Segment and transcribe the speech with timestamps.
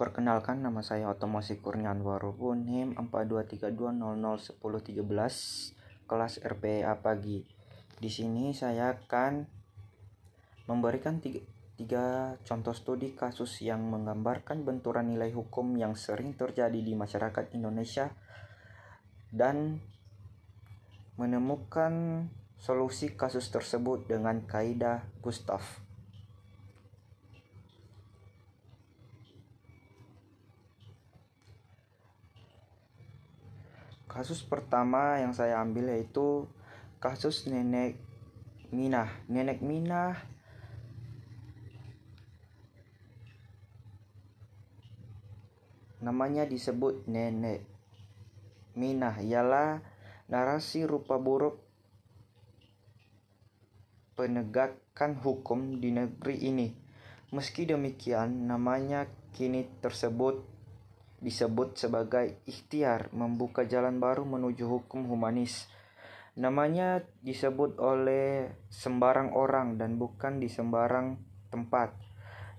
[0.00, 4.96] Perkenalkan nama saya Otomosi Kurnian Warubun NIM 4232001013
[6.08, 7.44] kelas RPA pagi.
[8.00, 9.44] Di sini saya akan
[10.72, 11.44] memberikan tiga,
[11.76, 18.08] tiga contoh studi kasus yang menggambarkan benturan nilai hukum yang sering terjadi di masyarakat Indonesia
[19.28, 19.84] dan
[21.20, 22.24] menemukan
[22.56, 25.60] solusi kasus tersebut dengan kaidah Gustav.
[34.10, 36.50] Kasus pertama yang saya ambil yaitu
[36.98, 37.94] kasus nenek
[38.74, 39.06] Minah.
[39.30, 40.18] Nenek Minah
[46.02, 47.62] namanya disebut nenek
[48.74, 49.78] Minah ialah
[50.26, 51.62] narasi rupa buruk
[54.18, 56.68] penegakan hukum di negeri ini.
[57.30, 59.06] Meski demikian, namanya
[59.38, 60.42] kini tersebut
[61.20, 65.68] disebut sebagai ikhtiar membuka jalan baru menuju hukum humanis.
[66.40, 71.20] Namanya disebut oleh sembarang orang dan bukan di sembarang
[71.52, 71.92] tempat.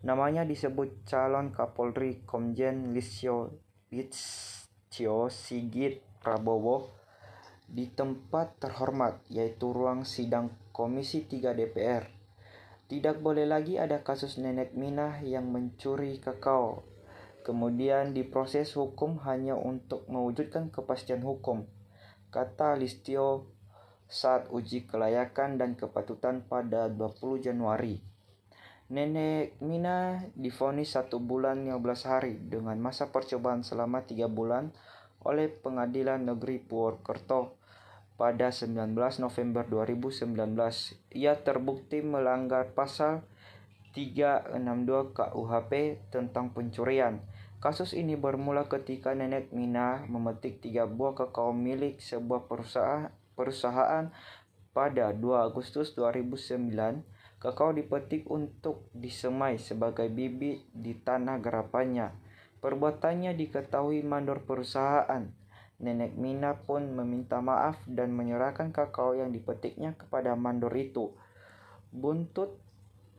[0.06, 3.54] Namanya disebut calon Kapolri Komjen Listio
[3.90, 6.94] Listio Sigit Prabowo
[7.66, 12.04] di tempat terhormat yaitu ruang sidang Komisi 3 DPR.
[12.92, 16.92] Tidak boleh lagi ada kasus nenek Minah yang mencuri kakao
[17.42, 21.66] kemudian diproses hukum hanya untuk mewujudkan kepastian hukum,
[22.30, 23.50] kata Listio
[24.12, 28.04] saat uji kelayakan dan kepatutan pada 20 Januari.
[28.92, 34.76] Nenek Mina difonis satu bulan 15 hari dengan masa percobaan selama tiga bulan
[35.24, 37.56] oleh Pengadilan Negeri Purwokerto
[38.20, 38.92] pada 19
[39.24, 40.36] November 2019.
[41.16, 43.24] Ia terbukti melanggar pasal
[43.92, 47.20] 362 KUHP tentang pencurian
[47.62, 54.10] Kasus ini bermula ketika nenek Mina memetik tiga buah kakao milik sebuah perusahaan, perusahaan
[54.74, 57.06] pada 2 Agustus 2009.
[57.38, 62.10] Kakao dipetik untuk disemai sebagai bibit di tanah garapannya.
[62.66, 65.30] Perbuatannya diketahui mandor perusahaan.
[65.78, 71.14] Nenek Mina pun meminta maaf dan menyerahkan kakao yang dipetiknya kepada mandor itu.
[71.94, 72.58] Buntut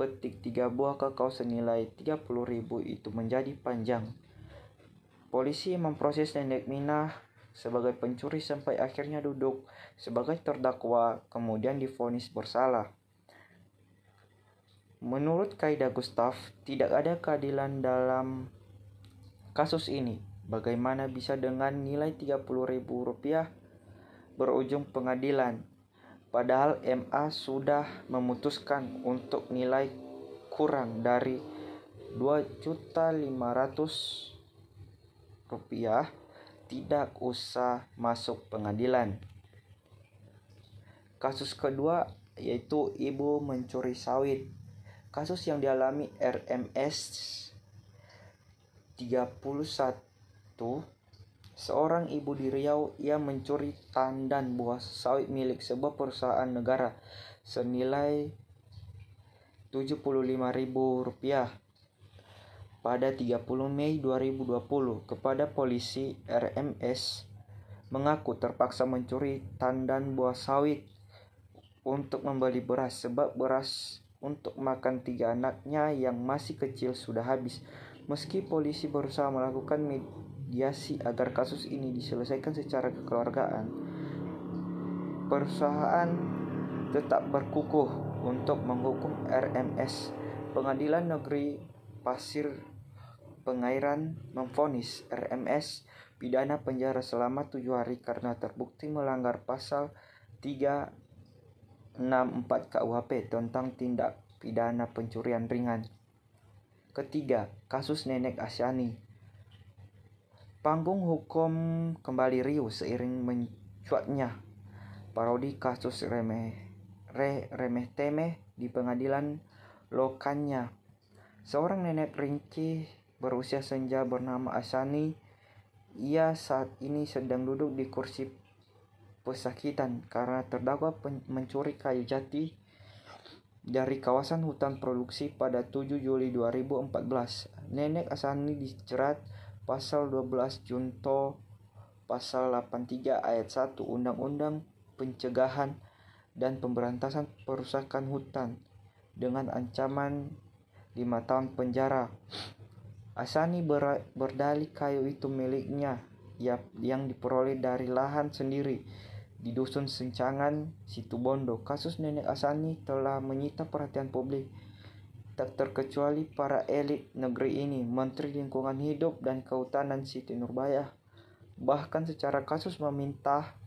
[0.02, 2.26] petik tiga buah kakao senilai 30.000
[2.82, 4.10] itu menjadi panjang.
[5.30, 7.14] Polisi memproses nenek Minah
[7.54, 9.62] sebagai pencuri sampai akhirnya duduk
[9.94, 12.90] sebagai terdakwa kemudian difonis bersalah.
[14.98, 16.34] Menurut kaidah Gustav,
[16.66, 18.50] tidak ada keadilan dalam
[19.54, 20.18] kasus ini.
[20.50, 23.46] Bagaimana bisa dengan nilai Rp30.000
[24.34, 25.62] berujung pengadilan?
[26.32, 29.92] Padahal MA sudah memutuskan untuk nilai
[30.48, 31.36] kurang dari
[32.16, 33.28] 2.500
[35.52, 36.08] rupiah
[36.72, 39.20] tidak usah masuk pengadilan.
[41.20, 42.08] Kasus kedua
[42.40, 44.48] yaitu ibu mencuri sawit.
[45.12, 46.96] Kasus yang dialami RMS
[48.96, 50.00] 31
[51.52, 56.96] Seorang ibu di Riau ia mencuri tandan buah sawit milik sebuah perusahaan negara
[57.44, 58.32] senilai
[59.72, 60.76] Rp75.000
[62.82, 67.30] pada 30 Mei 2020 kepada polisi RMS
[67.92, 70.88] mengaku terpaksa mencuri tandan buah sawit
[71.84, 77.60] untuk membeli beras sebab beras untuk makan tiga anaknya yang masih kecil sudah habis.
[78.06, 79.82] Meski polisi berusaha melakukan
[80.52, 83.72] mediasi agar kasus ini diselesaikan secara kekeluargaan,
[85.32, 86.12] perusahaan
[86.92, 87.88] tetap berkukuh
[88.20, 90.12] untuk menghukum RMS.
[90.52, 91.56] Pengadilan Negeri
[92.04, 92.52] Pasir
[93.48, 95.88] Pengairan memfonis RMS
[96.20, 99.96] pidana penjara selama tujuh hari karena terbukti melanggar pasal
[100.44, 101.96] 364
[102.76, 105.88] KUHP tentang tindak pidana pencurian ringan.
[106.92, 109.11] Ketiga, kasus Nenek Asyani.
[110.62, 111.52] Panggung hukum
[112.06, 114.38] kembali riuh seiring mencuatnya
[115.10, 116.54] parodi kasus remeh
[117.10, 119.42] re, remeh temeh di pengadilan
[119.90, 120.70] Lokanya.
[121.42, 122.86] Seorang nenek ringkih
[123.18, 125.18] berusia senja bernama Asani.
[125.98, 128.30] Ia saat ini sedang duduk di kursi
[129.26, 130.94] pesakitan karena terdakwa
[131.26, 132.54] mencuri kayu jati
[133.66, 137.50] dari kawasan hutan produksi pada 7 Juli 2014.
[137.74, 139.18] Nenek Asani dicerat
[139.64, 141.38] pasal 12 Junto
[142.10, 144.66] pasal 83 ayat 1 Undang-Undang
[144.98, 145.78] Pencegahan
[146.36, 148.60] dan Pemberantasan Perusakan Hutan
[149.16, 150.32] dengan ancaman
[150.98, 152.12] 5 tahun penjara
[153.12, 156.00] Asani ber berdalih kayu itu miliknya
[156.80, 158.80] yang diperoleh dari lahan sendiri
[159.42, 161.66] di Dusun Sencangan, Situbondo.
[161.66, 164.46] Kasus Nenek Asani telah menyita perhatian publik,
[165.42, 170.94] tak terkecuali para elit negeri ini, Menteri Lingkungan Hidup dan Kehutanan Siti Nurbaya.
[171.58, 173.58] Bahkan secara kasus meminta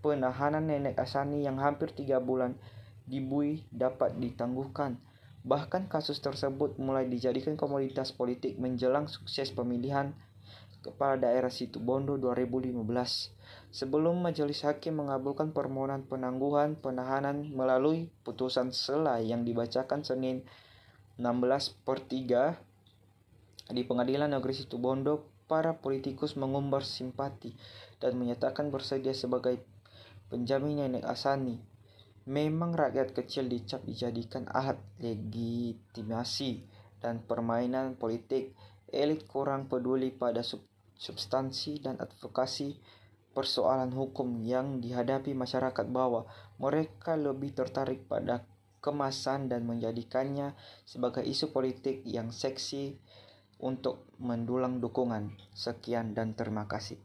[0.00, 2.56] penahanan Nenek Asani yang hampir tiga bulan
[3.04, 4.96] di Bui dapat ditangguhkan.
[5.44, 10.16] Bahkan kasus tersebut mulai dijadikan komoditas politik menjelang sukses pemilihan
[10.80, 12.72] kepala daerah Situbondo 2015.
[13.68, 20.48] Sebelum majelis hakim mengabulkan permohonan penangguhan penahanan melalui putusan sela yang dibacakan Senin
[21.18, 27.56] 16 per 3 di Pengadilan Negeri Situbondo, para politikus mengumbar simpati
[27.98, 29.60] dan menyatakan bersedia sebagai
[30.28, 31.56] penjamin Nenek Asani
[32.28, 36.60] Memang rakyat kecil dicap dijadikan alat legitimasi
[37.00, 38.52] dan permainan politik.
[38.92, 40.60] Elit kurang peduli pada sub
[40.92, 42.76] substansi dan advokasi
[43.32, 46.28] persoalan hukum yang dihadapi masyarakat bawah.
[46.60, 48.44] Mereka lebih tertarik pada
[48.80, 50.56] kemasan dan menjadikannya
[50.88, 52.96] sebagai isu politik yang seksi
[53.60, 55.36] untuk mendulang dukungan.
[55.52, 56.96] Sekian dan terima kasih.